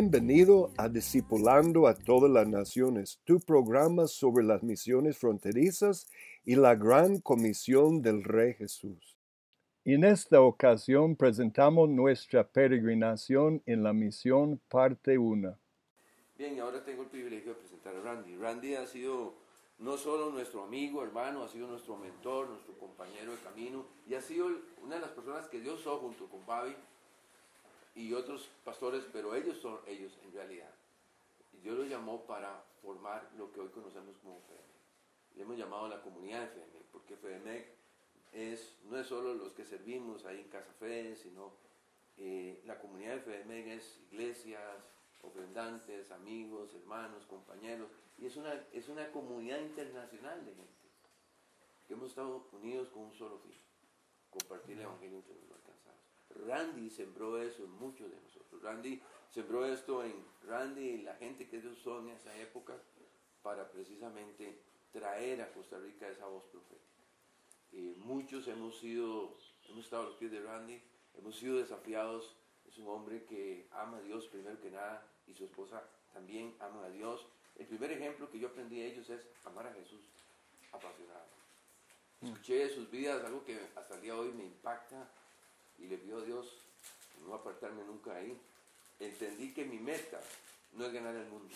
[0.00, 6.06] Bienvenido a Discipulando a todas las naciones, tu programa sobre las misiones fronterizas
[6.44, 9.18] y la gran comisión del Rey Jesús.
[9.84, 15.58] En esta ocasión presentamos nuestra peregrinación en la misión parte 1.
[16.38, 18.36] Bien, ahora tengo el privilegio de presentar a Randy.
[18.36, 19.34] Randy ha sido
[19.80, 24.22] no solo nuestro amigo, hermano, ha sido nuestro mentor, nuestro compañero de camino y ha
[24.22, 24.46] sido
[24.80, 26.76] una de las personas que Dios usó junto con Babi
[27.98, 30.70] y otros pastores, pero ellos son ellos en realidad.
[31.64, 35.34] Dios los llamó para formar lo que hoy conocemos como FEDEMEC.
[35.34, 37.66] Le hemos llamado la comunidad de FEDEMEC, porque FEDEMEC
[38.32, 41.52] es, no es solo los que servimos ahí en Casa Fe, sino
[42.18, 44.62] eh, la comunidad de FEDEMEC es iglesias,
[45.22, 50.88] ofrendantes, amigos, hermanos, compañeros, y es una, es una comunidad internacional de gente,
[51.88, 53.56] que hemos estado unidos con un solo fin,
[54.30, 55.57] compartir el Evangelio entre los.
[56.48, 58.62] Randy sembró eso en muchos de nosotros.
[58.62, 59.00] Randy
[59.30, 60.14] sembró esto en
[60.46, 62.74] Randy y la gente que Dios usó en esa época
[63.42, 64.58] para precisamente
[64.90, 66.88] traer a Costa Rica esa voz profética.
[67.98, 69.36] Muchos hemos sido,
[69.68, 70.80] hemos estado a los pies de Randy,
[71.18, 72.34] hemos sido desafiados.
[72.66, 75.82] Es un hombre que ama a Dios primero que nada y su esposa
[76.12, 77.26] también ama a Dios.
[77.56, 80.00] El primer ejemplo que yo aprendí de ellos es amar a Jesús
[80.72, 81.26] apasionado.
[82.22, 85.08] Escuché de sus vidas algo que hasta el día de hoy me impacta
[85.78, 86.58] y le pido a Dios
[87.26, 88.38] no apartarme nunca ahí.
[88.98, 90.20] Entendí que mi meta
[90.72, 91.54] no es ganar el mundo,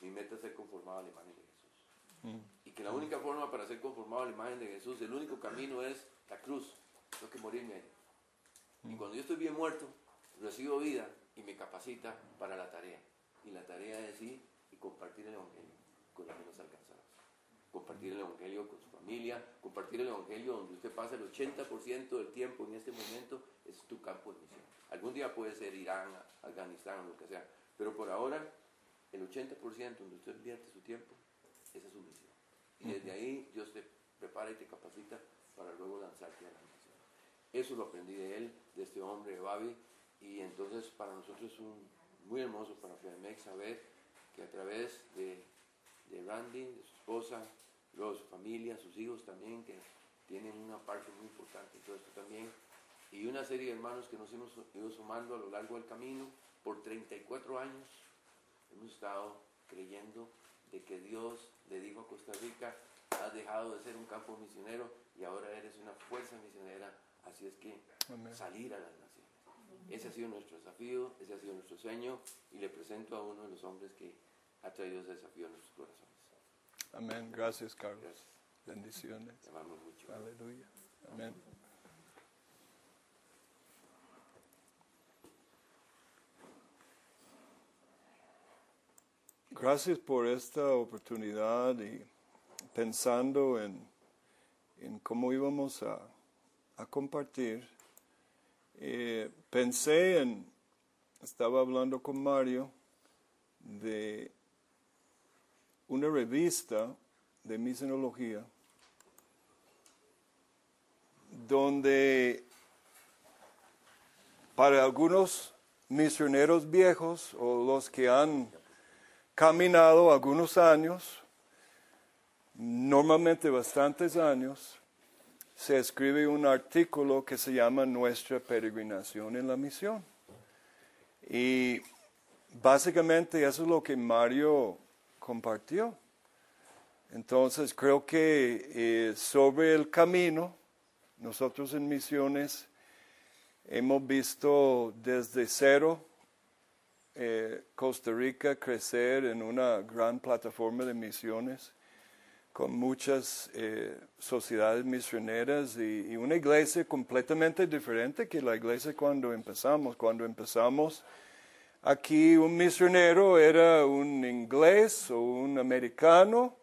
[0.00, 2.46] mi meta es ser conformado a la imagen de Jesús.
[2.64, 5.38] Y que la única forma para ser conformado a la imagen de Jesús, el único
[5.38, 6.74] camino es la cruz.
[7.10, 7.84] Tengo que morirme ahí.
[8.84, 9.86] Y cuando yo estoy bien muerto,
[10.40, 13.00] recibo vida y me capacita para la tarea.
[13.44, 14.40] Y la tarea es ir
[14.72, 15.74] y compartir el Evangelio
[16.14, 16.79] con los menos alcanzados.
[17.72, 22.32] Compartir el Evangelio con su familia, compartir el Evangelio donde usted pasa el 80% del
[22.32, 24.60] tiempo en este momento, es tu campo de misión.
[24.90, 27.46] Algún día puede ser Irán, Afganistán, lo que sea.
[27.78, 28.44] Pero por ahora,
[29.12, 31.14] el 80% donde usted invierte su tiempo,
[31.62, 32.30] esa es su misión.
[32.80, 33.84] Y desde ahí Dios te
[34.18, 35.20] prepara y te capacita
[35.56, 36.94] para luego lanzarte a la misión.
[37.52, 39.76] Eso lo aprendí de él, de este hombre, de Babi.
[40.20, 41.88] Y entonces para nosotros es un,
[42.26, 43.80] muy hermoso para FEDEMEX saber
[44.34, 45.44] que a través de,
[46.10, 47.42] de Randy, de su esposa,
[47.94, 49.78] luego su familia, sus hijos también, que
[50.26, 52.50] tienen una parte muy importante en todo esto también,
[53.12, 56.26] y una serie de hermanos que nos hemos ido sumando a lo largo del camino,
[56.62, 57.88] por 34 años
[58.72, 59.36] hemos estado
[59.68, 60.28] creyendo
[60.70, 62.76] de que Dios le dijo a Costa Rica,
[63.24, 66.92] has dejado de ser un campo misionero y ahora eres una fuerza misionera,
[67.24, 68.34] así es que Amén.
[68.34, 69.10] salir a las naciones.
[69.90, 72.20] Ese ha sido nuestro desafío, ese ha sido nuestro sueño
[72.52, 74.12] y le presento a uno de los hombres que
[74.62, 76.08] ha traído ese desafío a nuestros corazones.
[76.92, 77.32] Amén.
[77.32, 78.02] Gracias, Carlos.
[78.02, 78.26] Gracias.
[78.66, 79.40] Bendiciones.
[79.40, 80.12] Te amamos mucho.
[80.12, 80.66] Aleluya.
[81.12, 81.34] Amén.
[89.60, 92.02] gracias por esta oportunidad y
[92.74, 93.86] pensando en,
[94.78, 96.00] en cómo íbamos a,
[96.78, 97.68] a compartir,
[98.76, 100.46] eh, pensé en,
[101.22, 102.70] estaba hablando con Mario
[103.58, 104.32] de
[105.90, 106.88] una revista
[107.42, 108.44] de misionología
[111.48, 112.44] donde
[114.54, 115.52] para algunos
[115.88, 118.48] misioneros viejos o los que han
[119.34, 121.24] caminado algunos años,
[122.54, 124.78] normalmente bastantes años,
[125.56, 130.04] se escribe un artículo que se llama Nuestra peregrinación en la misión.
[131.28, 131.80] Y
[132.62, 134.78] básicamente eso es lo que Mario
[135.20, 135.96] compartió.
[137.10, 140.56] Entonces creo que eh, sobre el camino,
[141.18, 142.66] nosotros en misiones
[143.66, 146.04] hemos visto desde cero
[147.14, 151.72] eh, Costa Rica crecer en una gran plataforma de misiones
[152.52, 159.32] con muchas eh, sociedades misioneras y, y, una iglesia completamente diferente que la iglesia cuando
[159.32, 159.96] empezamos.
[159.96, 161.04] Cuando empezamos
[161.82, 166.56] aquí un misionero era un inglés o un americano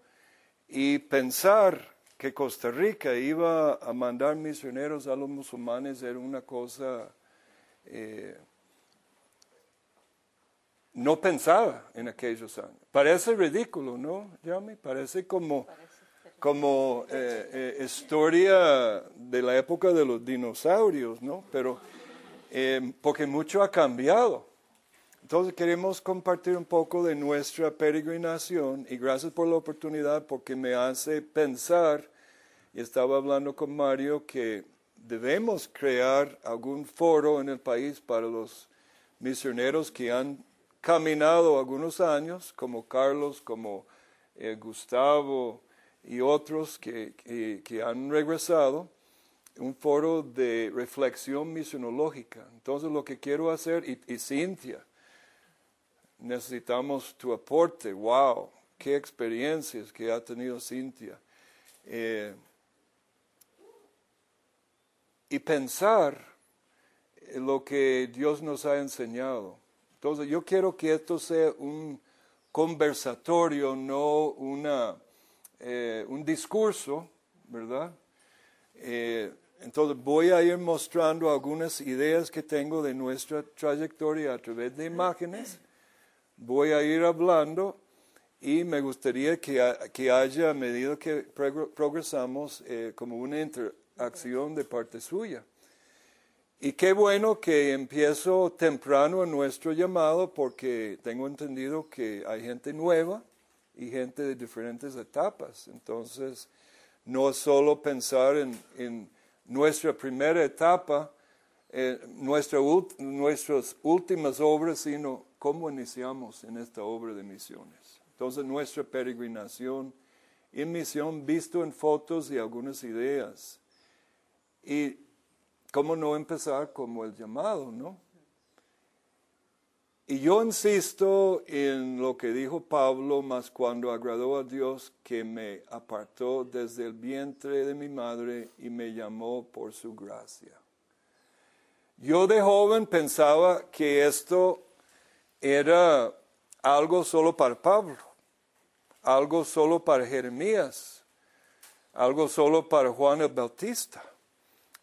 [0.68, 7.12] y pensar que Costa Rica iba a mandar misioneros a los musulmanes era una cosa
[7.86, 8.38] eh,
[10.94, 12.82] no pensaba en aquellos años.
[12.92, 14.76] Parece ridículo, ¿no, Yami?
[14.76, 15.68] Parece como,
[16.40, 21.44] como eh, eh, historia de la época de los dinosaurios, ¿no?
[21.52, 21.80] Pero
[23.02, 24.47] porque mucho ha cambiado.
[25.28, 30.74] Entonces queremos compartir un poco de nuestra peregrinación y gracias por la oportunidad porque me
[30.74, 32.10] hace pensar,
[32.74, 34.64] y estaba hablando con Mario, que
[34.96, 38.70] debemos crear algún foro en el país para los
[39.20, 40.42] misioneros que han
[40.80, 43.86] caminado algunos años, como Carlos, como
[44.38, 45.62] eh, Gustavo
[46.06, 48.88] y otros que, que, que, han regresado,
[49.60, 52.48] un foro de reflexión misionológica.
[52.54, 54.87] Entonces lo que quiero hacer, y, y Cintia,
[56.20, 61.20] necesitamos tu aporte, wow, qué experiencias que ha tenido Cintia.
[61.86, 62.34] Eh,
[65.30, 66.26] y pensar
[67.28, 69.58] en lo que Dios nos ha enseñado.
[69.96, 72.00] Entonces yo quiero que esto sea un
[72.52, 74.96] conversatorio, no una,
[75.60, 77.10] eh, un discurso,
[77.48, 77.94] ¿verdad?
[78.76, 84.78] Eh, entonces voy a ir mostrando algunas ideas que tengo de nuestra trayectoria a través
[84.78, 85.60] de imágenes.
[86.40, 87.78] Voy a ir hablando
[88.40, 94.64] y me gustaría que, que haya, a medida que progresamos, eh, como una interacción de
[94.64, 95.44] parte suya.
[96.60, 102.72] Y qué bueno que empiezo temprano en nuestro llamado porque tengo entendido que hay gente
[102.72, 103.24] nueva
[103.76, 105.68] y gente de diferentes etapas.
[105.68, 106.48] Entonces,
[107.04, 109.10] no solo pensar en, en
[109.46, 111.12] nuestra primera etapa,
[111.70, 112.60] eh, nuestra,
[113.00, 118.02] nuestras últimas obras, sino cómo iniciamos en esta obra de misiones.
[118.12, 119.94] Entonces, nuestra peregrinación
[120.52, 123.60] y misión visto en fotos y algunas ideas.
[124.64, 125.08] Y
[125.72, 128.00] ¿Cómo no empezar como el llamado, no?
[130.08, 135.64] Y yo insisto en lo que dijo Pablo, más cuando agradó a Dios que me
[135.70, 140.58] apartó desde el vientre de mi madre y me llamó por su gracia.
[141.98, 144.64] Yo de joven pensaba que esto
[145.42, 146.14] era
[146.62, 147.98] algo solo para Pablo,
[149.02, 151.04] algo solo para Jeremías,
[151.94, 154.04] algo solo para Juan el Bautista.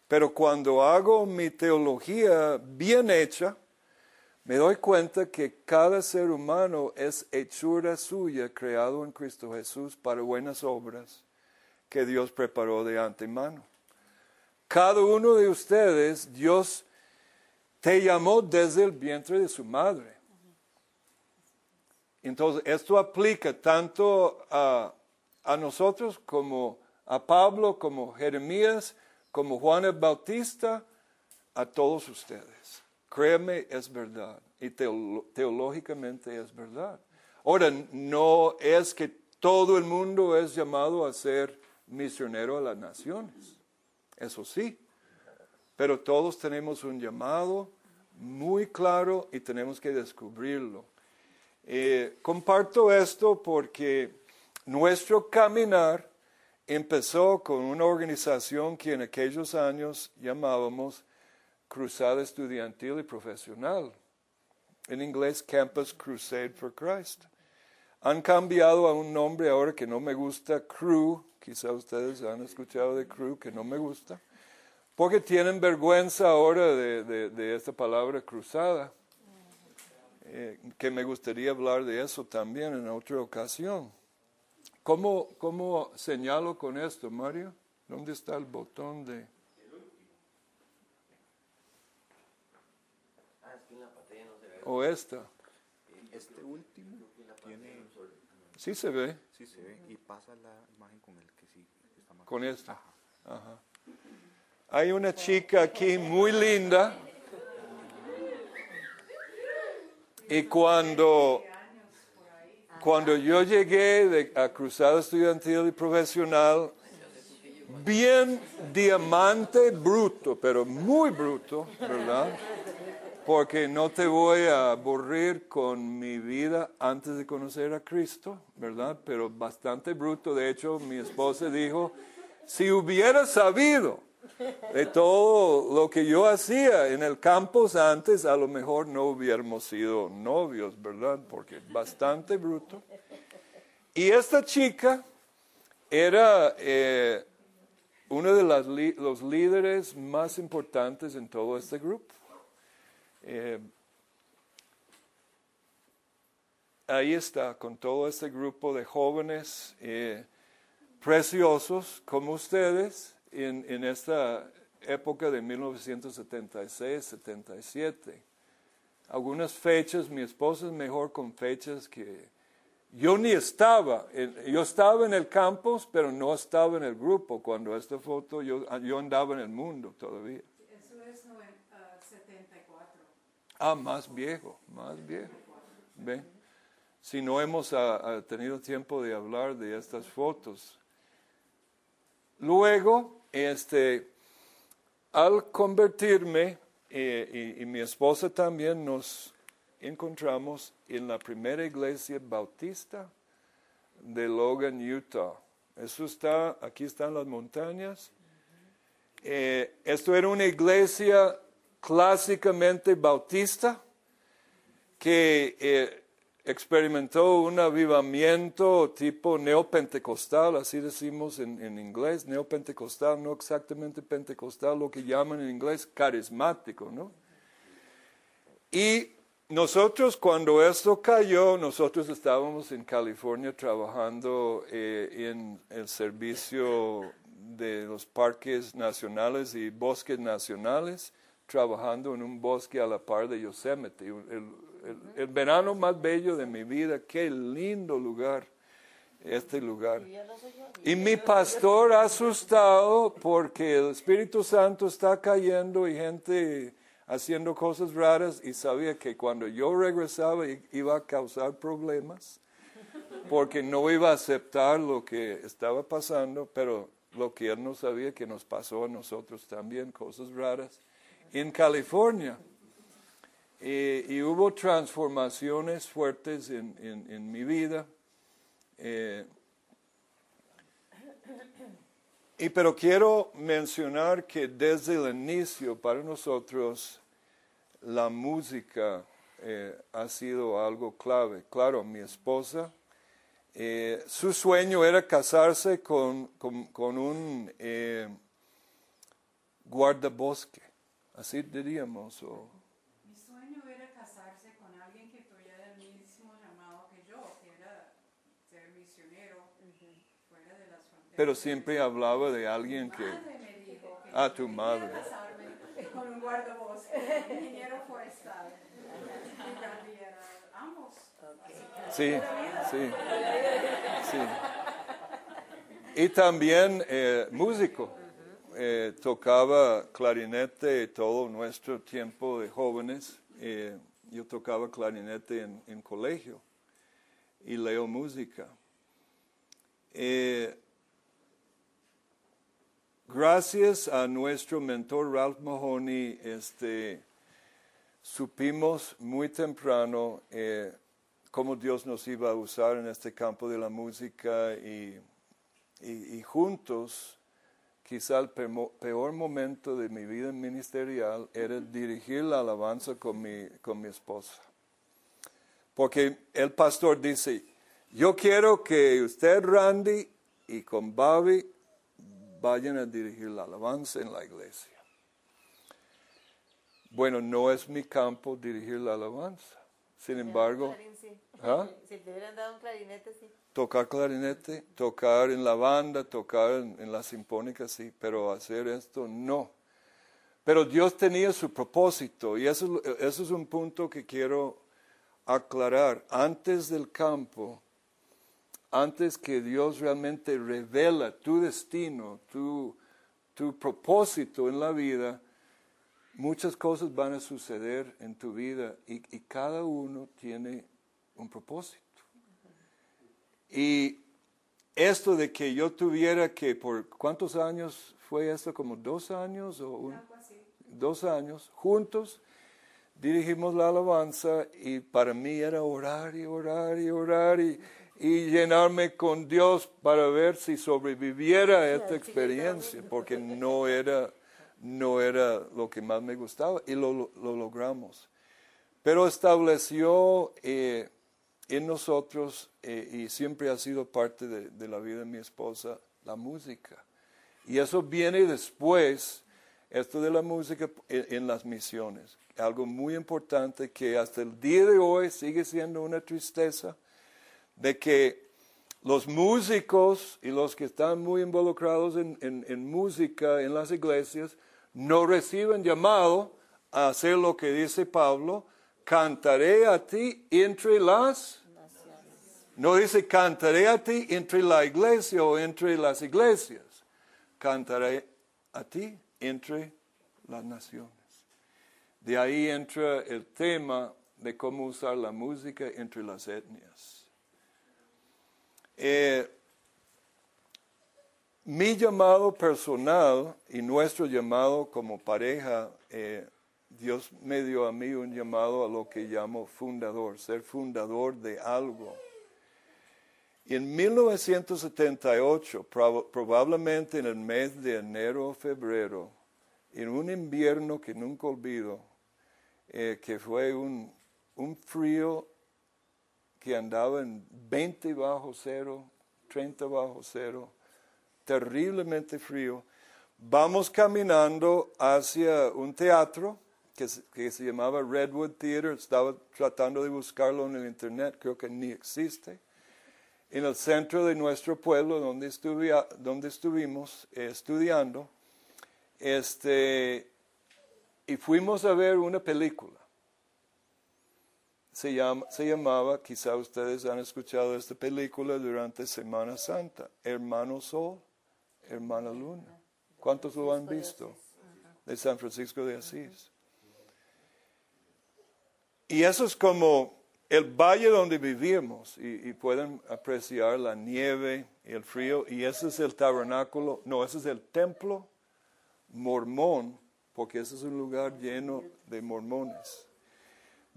[0.07, 3.55] Pero cuando hago mi teología bien hecha,
[4.43, 10.21] me doy cuenta que cada ser humano es hechura suya, creado en Cristo Jesús para
[10.21, 11.23] buenas obras
[11.89, 13.65] que Dios preparó de antemano.
[14.67, 16.85] Cada uno de ustedes, Dios
[17.79, 20.14] te llamó desde el vientre de su madre.
[22.29, 24.95] Entonces, esto aplica tanto a,
[25.59, 28.95] nosotros como a Pablo, como Jeremías,
[29.31, 30.83] como Juan el Bautista,
[31.53, 32.81] a todos ustedes.
[33.09, 34.41] Créeme, es verdad.
[34.59, 36.99] Y teológicamente es verdad.
[37.43, 39.07] Ahora, no es que
[39.39, 43.59] todo el mundo es llamado a ser misionero a las naciones.
[44.17, 44.79] Eso sí.
[45.75, 47.69] Pero todos tenemos un llamado
[48.13, 50.85] muy claro y tenemos que descubrirlo.
[51.67, 54.13] Eh, comparto esto porque
[54.65, 56.07] nuestro caminar
[56.67, 61.03] empezó con una organización que en aquellos años llamábamos
[61.67, 63.91] Cruzada Estudiantil y Profesional,
[64.87, 67.23] en inglés Campus Crusade for Christ.
[68.01, 71.23] han cambiado a un nombre ahora que no me gusta, Crew.
[71.39, 74.19] Quizá ustedes han escuchado de Crew, que no me gusta.
[74.95, 78.91] Porque tienen vergüenza ahora de, de- de esta palabra cruzada.
[80.37, 83.89] Eh, que me gustaría hablar de eso también en otra ocasión.
[84.83, 87.53] ¿Cómo, ¿Cómo señalo con esto, Mario?
[87.87, 89.25] ¿Dónde está el botón de...?
[94.65, 95.25] ¿O esta?
[96.11, 97.05] Este último
[97.45, 97.85] tiene,
[98.57, 101.65] Sí se ve sí se ve, y pasa la imagen con el que sí
[101.97, 102.27] está más.
[102.27, 102.77] con esta.
[103.23, 103.57] Ajá.
[104.67, 106.93] Hay una chica aquí muy linda.
[110.29, 111.43] Y cuando,
[112.81, 116.71] cuando yo llegué a Cruzada Estudiantil y Profesional,
[117.83, 118.39] bien
[118.73, 122.35] diamante bruto, pero muy bruto, ¿verdad?
[123.25, 128.97] Porque no te voy a aburrir con mi vida antes de conocer a Cristo, ¿verdad?
[129.05, 130.33] Pero bastante bruto.
[130.33, 131.91] De hecho, mi esposa dijo,
[132.45, 133.99] si hubiera sabido
[134.73, 139.63] de todo lo que yo hacía en el campus antes, a lo mejor no hubiéramos
[139.63, 141.19] sido novios, ¿verdad?
[141.29, 142.83] Porque bastante bruto.
[143.93, 145.03] Y esta chica
[145.89, 147.25] era eh,
[148.09, 152.13] uno de las los líderes más importantes en todo este grupo.
[153.23, 153.59] Eh,
[156.87, 160.25] ahí está, con todo este grupo de jóvenes eh,
[161.03, 164.51] preciosos como ustedes en, en esta
[164.81, 168.21] época de 1976-77.
[169.09, 172.29] Algunas fechas, mi esposa es mejor con fechas que
[172.91, 174.07] yo ni estaba,
[174.47, 177.43] yo estaba en el campus, pero no estaba en el grupo.
[177.43, 180.41] Cuando esta foto, yo, yo andaba en el mundo todavía.
[180.71, 181.25] Eso es
[181.73, 183.01] ah, 74.
[183.59, 185.33] Ah, más viejo, más viejo.
[185.97, 186.23] ¿Ve?
[187.01, 190.79] Si no hemos ah, ah, tenido tiempo de hablar de estas fotos.
[192.39, 194.07] Luego, este,
[195.11, 196.57] al convertirme,
[196.89, 199.33] eh, y, mi esposa también nos
[199.81, 203.09] encontramos en la primera iglesia bautista
[204.01, 205.33] de Logan, Utah.
[205.75, 208.11] Eso está, aquí están las montañas.
[209.23, 211.37] Eh, esto era una iglesia
[211.81, 213.81] clásicamente bautista
[214.97, 216.04] que eh,
[216.45, 224.91] experimentó un avivamiento tipo neopentecostal, así decimos en, en inglés, neopentecostal, no exactamente pentecostal, lo
[224.91, 227.11] que llaman en inglés carismático, ¿no?
[228.71, 229.15] Y
[229.49, 238.05] nosotros cuando esto cayó, nosotros estábamos en California trabajando eh, en el servicio de los
[238.05, 241.13] parques nacionales y bosques nacionales,
[241.45, 244.05] trabajando en un bosque a la par de Yosemite.
[244.05, 248.47] El, verano más bello de mi vida, qué lindo lugar,
[249.21, 250.03] este lugar.
[250.83, 256.73] Y mi pastor asustado porque el Espíritu Santo está cayendo y gente
[257.07, 262.39] haciendo cosas raras y sabía que cuando yo regresaba iba a causar problemas
[263.29, 268.13] porque no iba a aceptar lo que estaba pasando, pero lo que él no sabía
[268.13, 270.79] que nos pasó a nosotros también, cosas raras,
[271.33, 272.37] en California.
[273.59, 277.85] Y hubo transformaciones fuertes en, en- mi vida.
[278.77, 279.25] Eh,
[282.37, 286.99] y pero quiero mencionar que desde el inicio para nosotros
[287.81, 289.03] la música
[289.39, 291.45] eh, ha sido algo clave.
[291.49, 292.71] Claro, mi esposa,
[293.53, 298.09] eh, su sueño era casarse con, con- con un eh,
[299.63, 300.61] guardabosque,
[301.17, 302.21] así diríamos.
[302.23, 302.49] o-
[303.03, 307.93] Mi sueño era casarse con alguien que tuviera el mismo llamado que yo, que era
[308.49, 309.49] ser misionero
[310.29, 311.13] fuera de las fronteras.
[311.15, 313.03] pero siempre hablaba de alguien que...
[313.03, 314.89] madre me dijo que Ah, tu madre.
[314.91, 316.97] casarme con un guardabosque,
[317.31, 318.53] ingeniero forestal.
[320.53, 320.95] Ambos.
[321.91, 322.13] Sí,
[322.71, 322.91] sí,
[324.11, 324.17] sí.
[325.95, 327.95] Y también eh, músico.
[328.57, 333.19] Eh, tocaba clarinete todo nuestro tiempo de jóvenes.
[333.37, 333.77] Eh,
[334.09, 336.39] yo tocaba clarinete en, colegio
[337.43, 338.47] y leo música.
[339.93, 340.57] Eh,
[343.09, 347.03] gracias a nuestro mentor Ralph Mahoney, este,
[348.01, 350.71] supimos muy temprano eh,
[351.29, 355.01] cómo Dios nos iba a usar en este campo de la música y
[356.23, 357.19] juntos,
[357.87, 363.79] quizá el peor momento de mi vida ministerial era dirigir la alabanza con mi, con
[363.79, 364.41] mi esposa.
[365.73, 367.43] Porque el pastor dice,
[367.91, 370.09] Yo quiero que usted, Randy,
[370.47, 371.45] y con Bobby
[372.41, 374.71] vayan a dirigir la alabanza en la iglesia.
[376.91, 379.64] Bueno, no es mi campo dirigir la alabanza.
[380.05, 380.75] Sin embargo.
[381.41, 381.67] ¿Ah?
[381.87, 383.29] Si hubieran dado un clarinete, sí.
[383.53, 389.07] tocar clarinete, tocar en la banda, tocar en, en la sinfónica, sí, pero hacer esto
[389.07, 389.51] no.
[390.43, 394.61] Pero Dios tenía su propósito y eso, eso es un punto que quiero
[395.25, 396.05] aclarar.
[396.09, 397.61] Antes del campo,
[398.69, 402.75] antes que Dios realmente revela tu destino, tu,
[403.33, 405.19] tu propósito en la vida,
[406.15, 410.65] muchas cosas van a suceder en tu vida y, y cada uno tiene
[411.15, 411.81] un propósito.
[413.49, 413.99] Y
[414.75, 419.69] esto de que yo tuviera que, por cuántos años fue esto, como dos años o
[419.71, 419.93] un-
[420.67, 422.19] dos años, juntos
[423.01, 427.59] dirigimos la alabanza y para mí era orar y orar y orar y,
[427.99, 434.13] y llenarme con Dios para ver si sobreviviera a esta experiencia, porque no era,
[434.61, 438.09] no era lo que más me gustaba y lo, lo- lo logramos.
[438.83, 440.89] Pero estableció eh,
[441.47, 445.79] en nosotros, eh, y siempre ha sido parte de, de la vida de mi esposa,
[446.03, 446.83] la música.
[447.47, 449.23] Y eso viene después,
[449.69, 452.17] esto de la música en, en las misiones.
[452.37, 456.75] Algo muy importante que hasta el día de hoy sigue siendo una tristeza,
[457.55, 458.24] de que
[458.85, 464.37] los músicos y los que están muy involucrados en, música en las iglesias
[464.75, 466.37] no reciben llamado
[466.71, 468.45] a hacer lo que dice Pablo,
[468.83, 471.41] cantaré a ti entre las...
[472.57, 476.85] No dice cantaré a ti entre la iglesia o entre las iglesias,
[477.39, 478.07] cantaré
[478.53, 479.73] a ti entre
[480.27, 480.91] las naciones.
[482.01, 487.04] De ahí entra el tema de cómo usar la música entre las etnias.
[488.77, 489.29] Eh,
[491.45, 496.27] mi llamado personal y nuestro llamado como pareja, eh,
[496.69, 501.39] Dios me dio a mí un llamado a lo que llamo fundador, ser fundador de
[501.39, 501.95] algo.
[503.45, 509.11] Y en 1978, prob- probablemente en el mes de enero o febrero,
[509.71, 511.79] en un invierno que nunca olvido,
[512.69, 513.93] eh, que fue un,
[514.35, 515.27] un frío
[516.45, 518.85] que andaba en 20 bajo cero,
[519.29, 520.51] 30 bajo cero,
[521.23, 522.63] terriblemente frío.
[523.17, 526.37] Vamos caminando hacia un teatro
[526.75, 528.73] que que se llamaba Redwood Theater.
[528.73, 532.39] Estaba tratando de buscarlo en el internet, creo que ni existe.
[533.31, 538.07] En el centro de nuestro pueblo, donde, estuvi- donde estuvimos eh, estudiando,
[538.99, 540.11] este,
[541.07, 542.84] y fuimos a ver una película.
[544.75, 550.99] Se, llama, se llamaba, quizá ustedes han escuchado esta película durante Semana Santa, Hermano Sol,
[551.69, 552.59] Hermana Luna.
[552.99, 554.13] ¿Cuántos lo han visto?
[554.85, 556.29] De San Francisco de Asís.
[558.89, 564.73] Y eso es como el valle donde vivimos y, y pueden apreciar la nieve y
[564.73, 565.23] el frío.
[565.29, 568.09] Y ese es el tabernáculo, no, ese es el templo
[568.89, 569.79] mormón,
[570.11, 572.84] porque ese es un lugar lleno de mormones.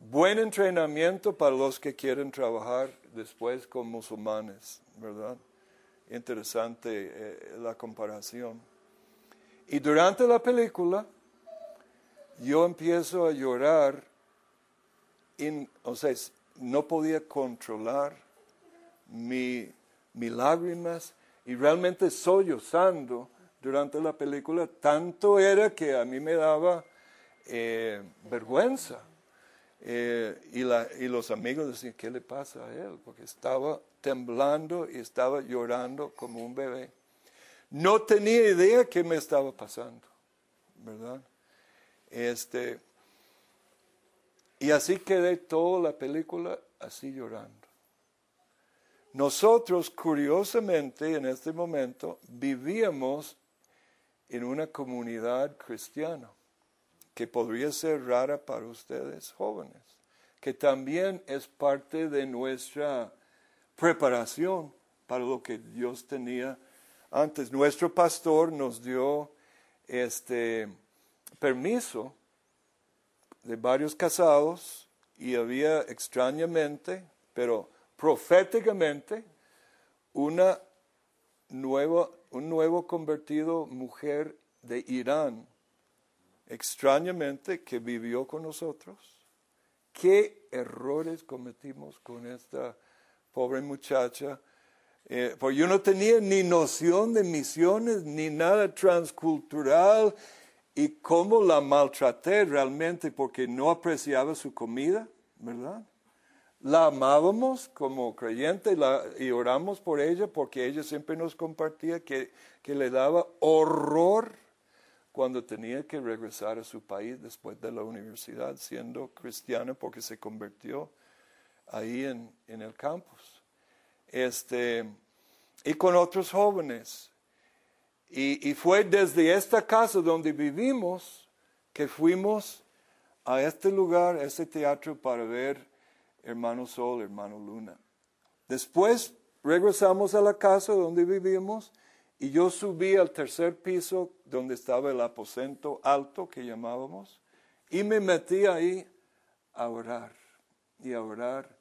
[0.00, 5.36] Buen entrenamiento para los que quieren trabajar después con musulmanes, ¿verdad?
[6.10, 8.60] Interesante eh, la comparación.
[9.66, 11.04] Y durante la película,
[12.38, 14.02] yo empiezo a llorar,
[15.36, 16.14] in- o sea,
[16.60, 18.16] no podía controlar
[19.08, 19.70] mi,
[20.14, 21.12] mis lágrimas
[21.44, 23.28] y realmente sollozando
[23.60, 26.84] durante la película, tanto era que a mí me daba
[27.46, 29.02] eh, vergüenza.
[29.80, 32.98] Eh, y, la- y los amigos decían, ¿qué le pasa a él?
[33.04, 36.90] Porque estaba temblando y estaba llorando como un bebé.
[37.70, 40.06] No tenía idea qué me estaba pasando,
[40.76, 41.20] ¿verdad?
[42.10, 42.80] Este,
[44.58, 47.54] y así quedé toda la película así llorando.
[49.12, 53.36] Nosotros, curiosamente, en este momento, vivíamos
[54.28, 56.30] en una comunidad cristiana
[57.18, 59.82] que podría ser rara para ustedes jóvenes,
[60.40, 63.12] que también es parte de nuestra
[63.74, 64.72] preparación
[65.08, 66.56] para lo que Dios tenía
[67.10, 67.50] antes.
[67.50, 69.32] Nuestro pastor nos dio
[69.88, 70.68] este
[71.40, 72.14] permiso
[73.42, 77.04] de varios casados y había extrañamente,
[77.34, 79.24] pero proféticamente,
[80.12, 80.60] una
[81.48, 85.48] nueva, un nuevo convertido mujer de Irán,
[86.48, 88.96] extrañamente, que vivió con nosotros.
[89.92, 92.76] ¿Qué errores cometimos con esta?
[93.38, 94.40] pobre muchacha.
[95.04, 100.12] Eh, porque yo no tenía ni noción de misiones, ni nada transcultural,
[100.74, 105.86] y cómo la maltraté realmente porque no apreciaba su comida, ¿verdad?
[106.60, 112.32] La amábamos como creyente la- y oramos por ella porque ella siempre nos compartía que,
[112.62, 114.32] que le daba horror
[115.18, 120.16] cuando tenía que regresar a su país después de la universidad siendo cristiana porque se
[120.16, 120.92] convirtió
[121.66, 123.42] ahí en, en el campus.
[124.06, 124.88] Este,
[125.64, 127.10] y con otros jóvenes.
[128.08, 131.28] Y, y fue desde esta casa donde vivimos
[131.72, 132.62] que fuimos
[133.24, 135.66] a este lugar, a este teatro para ver
[136.22, 137.76] hermano Sol, hermano Luna.
[138.46, 141.72] Después regresamos a la casa donde vivimos
[142.18, 147.20] y yo subí al tercer piso donde estaba el aposento alto que llamábamos
[147.70, 148.86] y me metí ahí
[149.52, 150.12] a orar
[150.80, 151.56] y a orar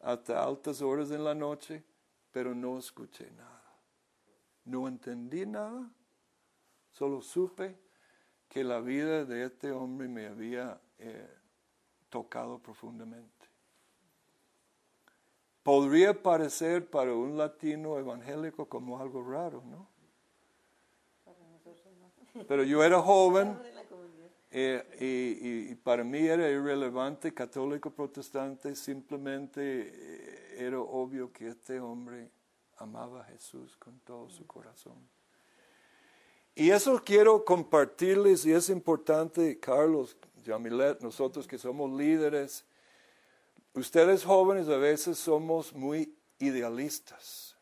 [0.00, 1.82] hasta altas horas en la noche,
[2.30, 3.62] pero no escuché nada.
[4.64, 5.90] No entendí nada,
[6.92, 7.78] solo supe
[8.48, 11.28] que la vida de este hombre me había eh,
[12.10, 13.32] tocado profundamente.
[15.62, 19.93] Podría parecer para un latino evangélico como algo raro, ¿no?
[22.48, 23.56] Pero yo era joven
[24.50, 29.60] eh, y, y- para mí era irrelevante, católico, protestante, simplemente
[29.92, 32.30] eh, era obvio que este hombre
[32.78, 34.96] amaba a Jesús con todo su corazón.
[36.56, 42.64] Y eso quiero compartirles y es importante, Carlos, Yamilet, nosotros que somos líderes,
[43.74, 47.56] ustedes jóvenes a veces somos muy idealistas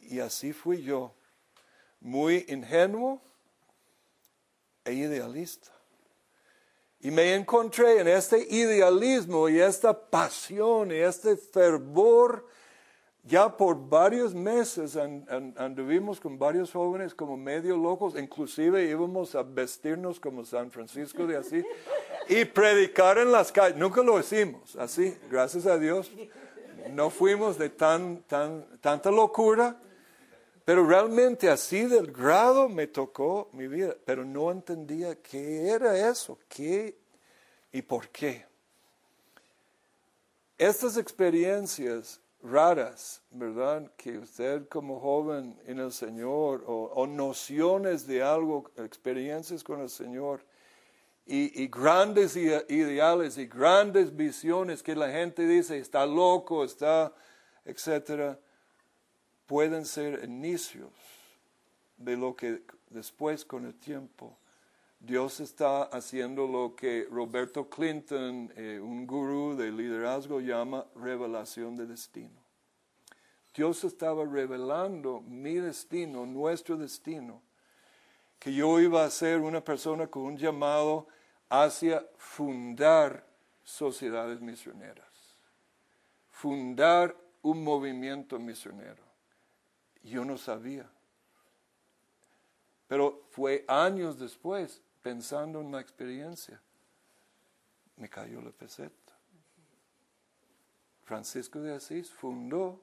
[0.00, 1.14] y así fui yo,
[2.00, 3.22] muy ingenuo
[4.86, 5.70] e idealista.
[7.00, 12.46] Y me encontré en este idealismo y esta pasión y este fervor.
[13.22, 19.34] Ya por varios meses an- an- anduvimos con varios jóvenes como medio locos, inclusive íbamos
[19.34, 21.64] a vestirnos como San Francisco de así
[22.28, 23.76] y predicar en las calles.
[23.76, 26.08] Nunca lo hicimos así, gracias a Dios.
[26.92, 29.76] No fuimos de tan, tan, tanta locura,
[30.66, 36.40] pero realmente así del grado me tocó mi vida, pero no entendía qué era eso,
[36.48, 36.98] qué
[37.70, 38.44] y por qué.
[40.58, 43.92] Estas experiencias raras, ¿verdad?
[43.96, 50.44] Que usted como joven en el Señor o, nociones de algo, experiencias con el Señor
[51.26, 57.12] y, y grandes ide- ideales y grandes visiones que la gente dice está loco, está,
[57.64, 58.36] etcétera,
[59.46, 60.90] pueden ser inicios
[61.96, 64.36] de lo que después con el tiempo
[65.00, 71.86] Dios está haciendo lo que Roberto Clinton, eh, un gurú de liderazgo, llama revelación de
[71.86, 72.40] destino.
[73.54, 77.40] Dios estaba revelando mi destino, nuestro destino,
[78.38, 81.06] que yo iba a ser una persona con un llamado
[81.48, 83.24] hacia fundar
[83.62, 85.06] sociedades misioneras,
[86.30, 89.05] fundar un movimiento misionero.
[90.02, 90.88] Yo no sabía.
[92.88, 96.60] Pero fue años después, pensando en la experiencia,
[97.96, 98.94] me cayó la peseta.
[101.04, 102.80] Francisco de Asís fundó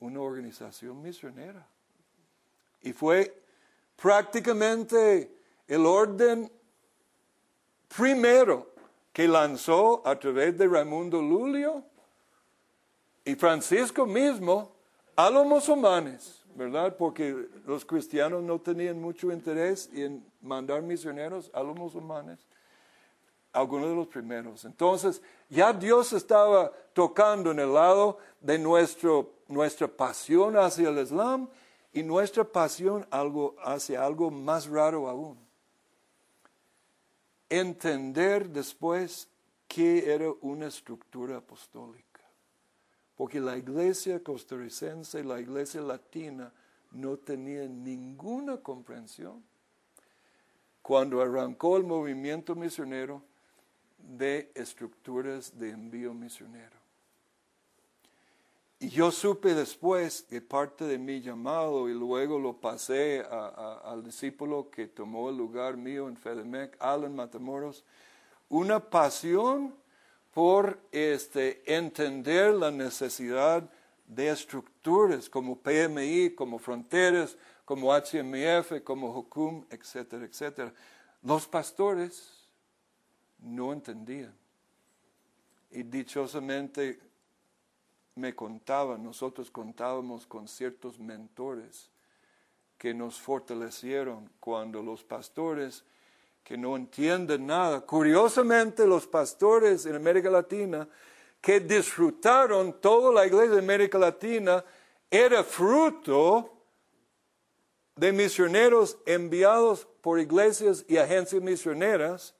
[0.00, 1.66] una organización misionera.
[2.82, 3.42] Y fue
[3.96, 5.30] prácticamente
[5.66, 6.50] el orden
[7.88, 8.74] primero
[9.12, 11.82] que lanzó a través de Raimundo Lulio
[13.24, 14.75] y Francisco mismo
[15.16, 16.94] a los musulmanes, ¿verdad?
[16.96, 22.38] Porque los cristianos no tenían mucho interés en mandar misioneros a los musulmanes,
[23.52, 24.66] algunos de los primeros.
[24.66, 31.48] Entonces, ya Dios estaba tocando en el lado de nuestro, nuestra pasión hacia el Islam
[31.94, 35.38] y nuestra pasión algo, hacia algo más raro aún.
[37.48, 39.28] Entender después
[39.66, 42.05] qué era una estructura apostólica
[43.16, 46.52] porque la iglesia costarricense, la iglesia latina,
[46.92, 49.42] no tenía ninguna comprensión
[50.82, 53.22] cuando arrancó el movimiento misionero
[53.98, 56.76] de estructuras de envío misionero.
[58.78, 64.70] Y yo supe después que parte de mi llamado y luego lo pasé al discípulo
[64.70, 67.84] que tomó el lugar mío en Fedemec, Alan Matamoros,
[68.50, 69.74] una pasión
[70.36, 73.70] por este, entender la necesidad
[74.06, 80.74] de estructuras como PMI, como fronteras, como HMF, como HUCUM, etcétera, etcétera.
[81.22, 82.50] Los pastores
[83.38, 84.34] no entendían.
[85.70, 87.00] Y dichosamente
[88.14, 91.88] me contaba, nosotros contábamos con ciertos mentores
[92.76, 95.82] que nos fortalecieron cuando los pastores
[96.46, 100.88] que no entienden nada, curiosamente los pastores en América Latina
[101.40, 104.64] que disfrutaron toda la iglesia de América Latina
[105.10, 106.56] era fruto
[107.96, 112.32] de misioneros enviados por iglesias y agencias misioneras,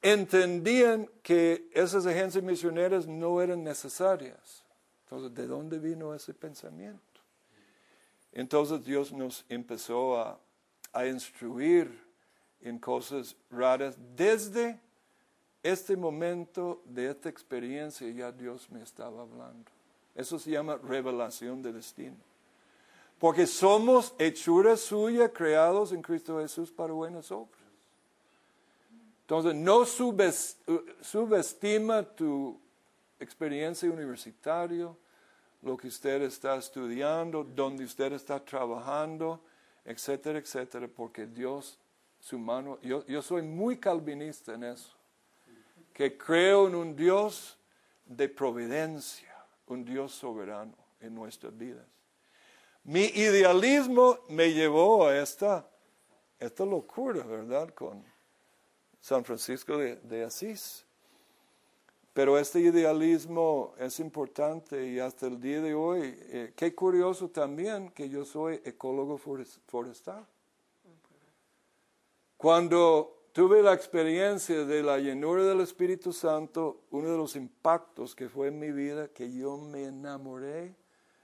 [0.00, 4.62] entendían que esas agencias misioneras no eran necesarias.
[5.06, 7.02] Entonces, ¿de dónde vino ese pensamiento?
[8.30, 10.38] Entonces Dios nos empezó a,
[10.92, 12.04] a instruir
[12.60, 14.80] en cosas raras desde
[15.62, 19.70] este momento de esta experiencia ya Dios me estaba hablando.
[20.14, 22.16] Eso se llama revelación de destino.
[23.18, 27.60] Porque somos hechura suya, creados en Cristo Jesús para buenas obras.
[29.22, 29.84] Entonces, no
[31.00, 32.60] subestima tu
[33.18, 34.94] experiencia universitaria,
[35.62, 39.40] lo que usted está estudiando, donde usted está trabajando,
[39.86, 41.78] etcétera, etcétera, porque Dios,
[42.20, 44.94] su mano, yo, yo soy muy calvinista en eso,
[45.94, 47.56] que creo en un Dios
[48.04, 49.34] de providencia,
[49.66, 51.86] un Dios soberano en nuestras vidas.
[52.84, 55.68] Mi idealismo me llevó a esta,
[56.38, 57.70] esta locura, ¿verdad?
[57.74, 58.04] Con
[59.00, 60.85] San Francisco de, Asís.
[62.16, 67.90] Pero este idealismo es importante y hasta el día de hoy, eh, qué curioso también
[67.90, 70.24] que yo soy ecólogo forestal.
[72.38, 78.30] Cuando tuve la experiencia de la llenura del Espíritu Santo, uno de los impactos que
[78.30, 80.74] fue en mi vida, que yo me enamoré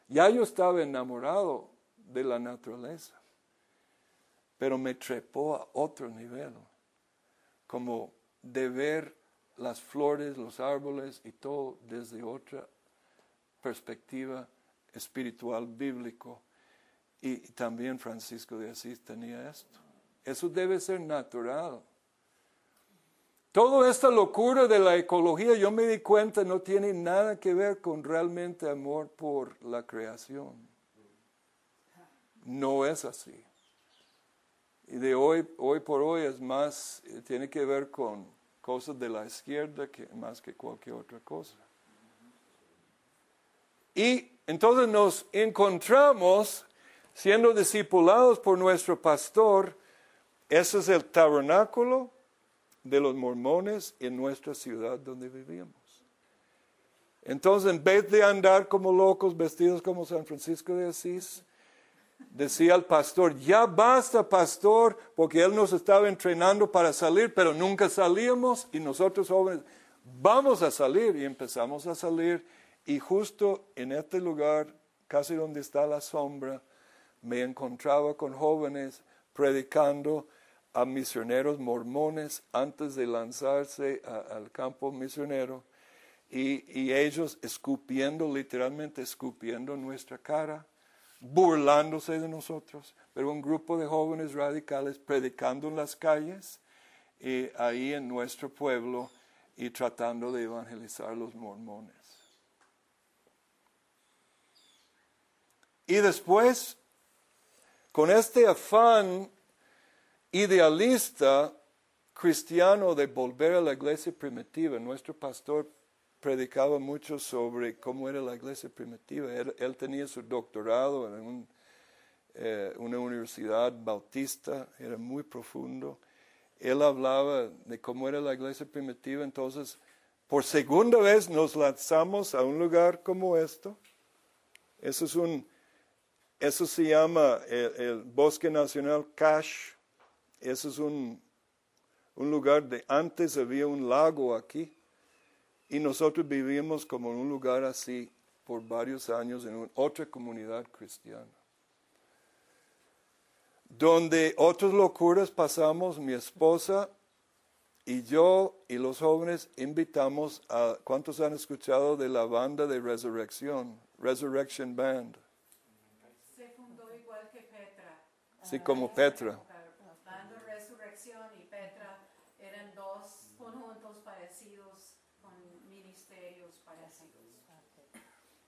[0.08, 3.18] ya yo estaba enamorado de la naturaleza,
[4.58, 6.52] pero me trepó a otro nivel,
[7.66, 9.21] como de ver
[9.62, 12.66] las flores, los árboles y todo desde otra
[13.62, 14.48] perspectiva
[14.92, 16.42] espiritual bíblico.
[17.20, 19.78] Y también Francisco de Asís tenía esto.
[20.24, 21.80] Eso debe ser natural.
[23.52, 27.80] Toda esta locura de la ecología, yo me di cuenta, no tiene nada que ver
[27.80, 30.54] con realmente amor por la creación.
[32.44, 33.44] No es así.
[34.88, 38.26] Y de hoy, hoy por hoy es más, eh, tiene que ver con
[38.62, 41.56] cosas de la izquierda que más que cualquier otra cosa.
[43.94, 46.64] Y entonces nos encontramos
[47.12, 49.76] siendo discipulados por nuestro pastor.
[50.48, 52.10] Ese es el tabernáculo
[52.82, 55.74] de los mormones en nuestra ciudad donde vivíamos.
[57.24, 61.44] Entonces, en vez de andar como locos vestidos como San Francisco de Asís,
[62.30, 67.88] decía el pastor, ya basta pastor, porque él nos estaba entrenando para salir, pero nunca
[67.88, 69.64] salíamos y nosotros jóvenes,
[70.04, 72.44] vamos a salir y empezamos a salir
[72.84, 74.74] y justo en este lugar,
[75.06, 76.62] casi donde está la sombra,
[77.20, 80.26] me encontraba con jóvenes predicando
[80.72, 85.62] a misioneros mormones antes de lanzarse al campo misionero
[86.32, 90.66] y, ellos escupiendo, literalmente escupiendo nuestra cara,
[91.22, 96.60] burlándose de nosotros, pero un grupo de jóvenes radicales predicando en las calles
[97.20, 99.08] y ahí en nuestro pueblo
[99.56, 101.94] y tratando de evangelizar a los mormones.
[105.86, 106.76] Y después,
[107.92, 109.30] con este afán
[110.32, 111.52] idealista
[112.12, 114.78] cristiano de volver a la iglesia primitiva.
[114.78, 115.68] Nuestro pastor
[116.22, 119.30] predicaba mucho sobre cómo era la iglesia primitiva.
[119.34, 121.46] Él, tenía su doctorado en
[122.32, 125.98] eh, una universidad bautista, era muy profundo.
[126.58, 129.78] Él hablaba de cómo era la iglesia primitiva, entonces
[130.26, 133.76] por segunda vez nos lanzamos a un lugar como esto.
[134.78, 135.46] Eso, es un,
[136.40, 139.82] eso se llama el, el Bosque Nacional Cache
[140.42, 141.22] ese es un,
[142.16, 144.76] lugar de antes había un lago aquí
[145.72, 148.12] y nosotros vivíamos como en un lugar así
[148.44, 151.32] por varios años en otra comunidad cristiana.
[153.70, 156.90] Donde otras locuras pasamos, mi esposa
[157.86, 163.80] y yo y los jóvenes invitamos a, ¿cuántos han escuchado de la banda de resurrección?
[163.98, 165.16] Resurrection Band.
[166.36, 167.98] Se fundó igual que Petra.
[168.42, 169.40] Sí, como Petra.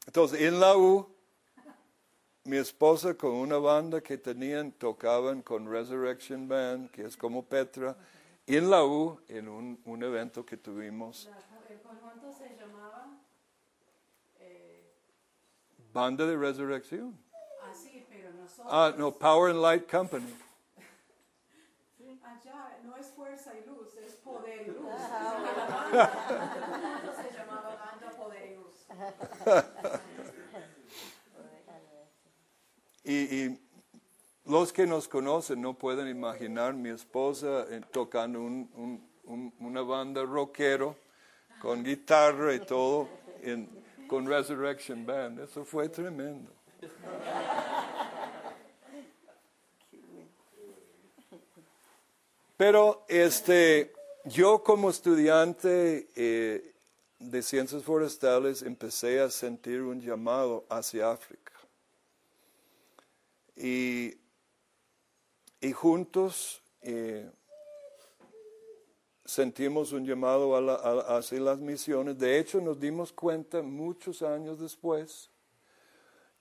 [0.06, 1.08] Entonces, en la U,
[2.44, 7.96] mi esposa con una banda que tenían, tocaban con Resurrection Band, que es como Petra,
[8.46, 11.28] en la U, en un, evento que tuvimos.
[11.68, 13.08] ¿El conjunto se llamaba?
[15.92, 17.18] Banda de Resurrección.
[17.70, 18.66] Así, pero nosotros.
[18.68, 20.32] Ah, no, Power and Light Company.
[22.22, 24.84] Allá no es fuerza y luz, es poder y luz.
[25.92, 28.54] La banda se llamaba banda poder
[33.04, 33.58] y
[34.46, 39.82] los que nos conocen no pueden imaginar mi esposa eh, tocando un- un- un- una
[39.82, 40.96] banda rockero
[41.60, 43.08] con guitarra y todo
[44.06, 45.40] con Resurrection Band.
[45.40, 46.50] Eso fue tremendo.
[52.56, 53.92] Pero este,
[54.24, 56.73] yo como estudiante eh,
[57.30, 61.52] de ciencias forestales empecé a sentir un llamado hacia África.
[63.56, 64.14] Y,
[65.60, 67.30] y juntos eh,
[69.24, 70.54] sentimos un llamado
[71.16, 72.18] hacia las misiones.
[72.18, 75.30] De hecho, nos dimos cuenta muchos años después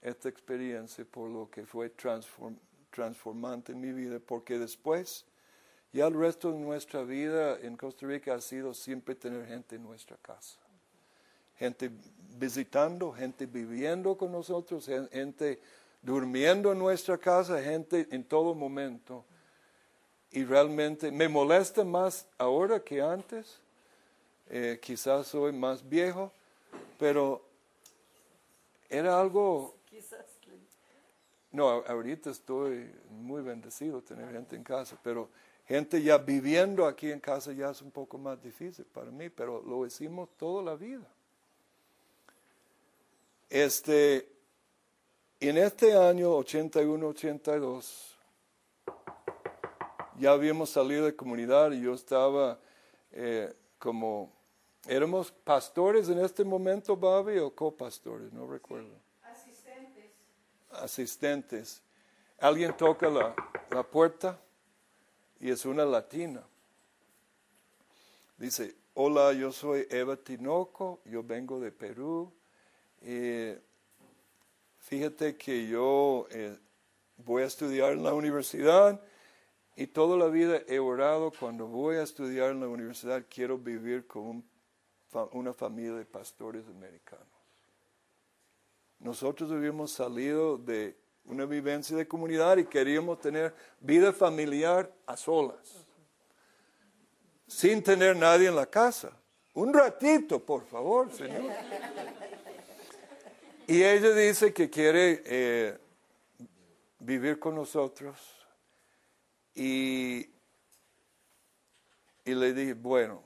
[0.00, 2.58] esta experiencia por lo que fue transform-
[2.90, 5.24] transformante en mi vida, porque después,
[5.92, 9.82] ya el resto de nuestra vida en Costa Rica ha sido siempre tener gente en
[9.82, 10.58] nuestra casa
[11.62, 11.90] gente
[12.38, 15.60] visitando, gente viviendo con nosotros, gen- gente
[16.00, 19.24] durmiendo en nuestra casa, gente en todo momento.
[20.32, 23.58] Y realmente me molesta más ahora que antes.
[24.48, 26.32] Eh, quizás soy más viejo,
[26.98, 27.42] pero
[28.88, 30.24] era algo Quizás.
[31.50, 35.28] no, ahorita estoy muy bendecido tener gente en casa, pero
[35.66, 39.62] gente ya viviendo aquí en casa ya es un poco más difícil para mí, pero
[39.62, 41.06] lo hicimos toda la vida.
[43.48, 44.28] Este,
[45.40, 48.11] en este año 81-82,
[50.22, 52.56] ya habíamos salido de comunidad y yo estaba
[53.10, 54.32] eh, como,
[54.86, 60.10] éramos pastores en este momento, Babi, o copastores, no recuerdo Asistentes.
[60.70, 61.82] asistentes.
[62.38, 63.34] Alguien toca la,
[63.70, 64.38] la puerta
[65.40, 66.44] y es una latina.
[68.36, 72.32] Dice, hola, yo soy Eva Tinoco, yo vengo de Perú.
[73.00, 73.60] Eh,
[74.78, 76.56] fíjate que yo eh,
[77.16, 79.00] voy a estudiar en la universidad
[79.74, 84.06] y toda la vida he orado cuando voy a estudiar en la universidad quiero vivir
[84.06, 84.44] con
[85.32, 87.26] una familia de pastores americanos.
[88.98, 95.86] Nosotros habíamos salido de una vivencia de comunidad y queríamos tener vida familiar a solas,
[97.46, 99.16] sin tener nadie en la casa.
[99.54, 101.50] Un ratito, por favor, Señor.
[103.66, 105.78] Y ella dice que quiere eh,
[106.98, 108.41] vivir con nosotros
[109.54, 110.26] y,
[112.24, 113.22] y le dije, bueno,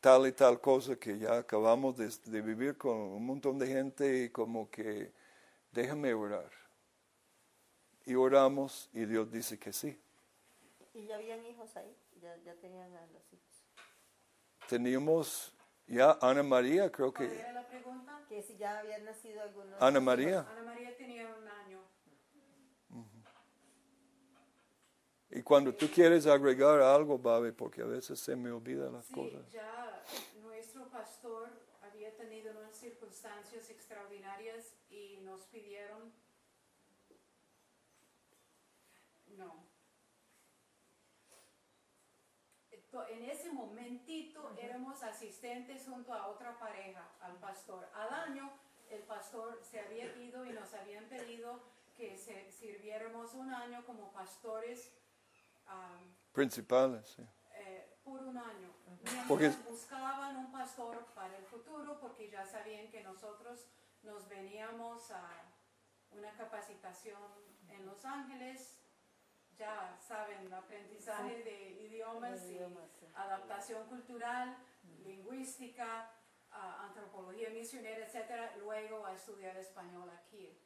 [0.00, 4.24] tal y tal cosa que ya acabamos de, de vivir con un montón de gente
[4.24, 5.12] y como que
[5.72, 6.50] déjame orar.
[8.06, 9.98] Y oramos y Dios dice que sí.
[10.92, 11.96] ¿Y ya habían hijos ahí?
[12.20, 13.64] Ya, ya tenían a los hijos.
[14.68, 15.52] Teníamos
[15.86, 18.20] ya Ana María, creo ¿Cuál que era la pregunta?
[18.28, 19.80] Que si ya habían nacido algunos.
[19.82, 20.40] Ana María.
[20.40, 21.80] Ana María tenía un año.
[25.34, 29.14] Y cuando tú quieres agregar algo, Babe, porque a veces se me olvidan las Sí,
[29.14, 29.50] cosas.
[29.50, 30.02] ya
[30.42, 31.48] nuestro pastor
[31.82, 36.12] había tenido unas circunstancias extraordinarias y nos pidieron,
[39.36, 39.64] no.
[43.08, 47.88] En ese momentito éramos asistentes junto a otra pareja, al pastor.
[47.92, 48.52] Al año
[48.88, 51.60] el pastor se había ido y nos habían pedido
[51.96, 54.92] que se sirviéramos un año como pastores.
[55.66, 55.98] Ah,
[56.32, 57.22] Principales, sí.
[57.54, 58.70] eh, por un año.
[58.86, 63.66] Mientras Porque- buscaban un pastor para el futuro porque ya sabían que nosotros
[64.02, 65.42] nos veníamos a
[66.10, 67.20] una capacitación
[67.68, 68.80] en Los Ángeles,
[69.56, 73.06] ya saben, aprendizaje de idiomas y idiomas, sí.
[73.14, 74.56] adaptación cultural,
[75.04, 76.10] lingüística,
[76.50, 80.58] ah, antropología misionera, etcétera, luego a estudiar español aquí.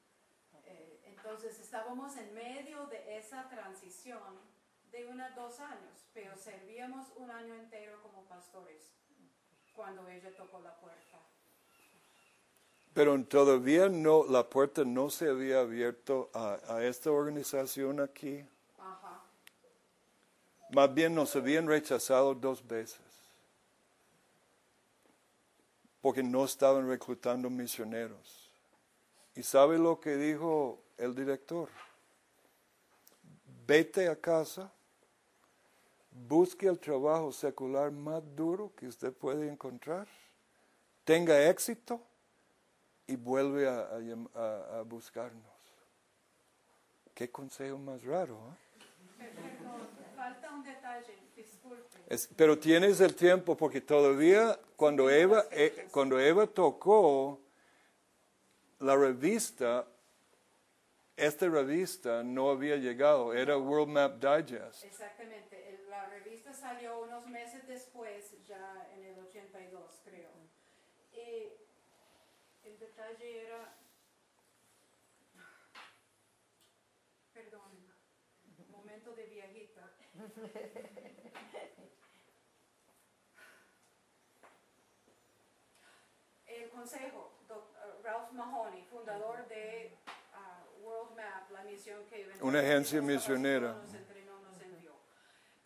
[0.65, 4.41] Eh, entonces estábamos en medio de esa transición
[4.93, 8.91] de unos dos años, pero servíamos un año entero como pastores
[9.75, 11.19] cuando ella tocó la puerta.
[12.95, 18.45] Pero todavía no, la puerta no se había abierto a, a esta organización aquí.
[18.79, 19.23] Ajá.
[20.71, 23.01] Más bien nos habían rechazado dos veces.
[26.01, 28.51] Porque no estaban reclutando misioneros.
[29.37, 31.69] ¿Y sabe lo que dijo el director?
[33.65, 34.73] Vete a casa,
[36.27, 40.09] busque el trabajo secular más duro que usted puede encontrar,
[41.05, 42.01] tenga éxito
[43.07, 45.43] y vuelve a, buscarnos.
[47.15, 48.69] Qué consejo más raro, ¿eh?
[50.17, 51.99] Falta un detalle, disculpe.
[52.09, 57.41] Es- pero tienes el tiempo porque todavía cuando Eva, eh, cuando Eva tocó
[58.81, 59.87] la revista,
[61.17, 64.85] esta revista no había llegado, era World Map Digest.
[64.85, 65.58] Exactamente,
[65.99, 70.31] la revista salió unos meses después, ya en el 82 creo.
[71.13, 71.53] Y
[72.63, 73.75] el detalle era,
[77.35, 77.73] perdón,
[78.71, 79.91] momento de viejita.
[86.47, 89.97] El consejo, doc- uh, Ralph Mahoney, fundador de
[90.33, 93.75] ah, World Map, la misión que Una agencia misionera.
[93.75, 94.93] nos entrenó, nos envió.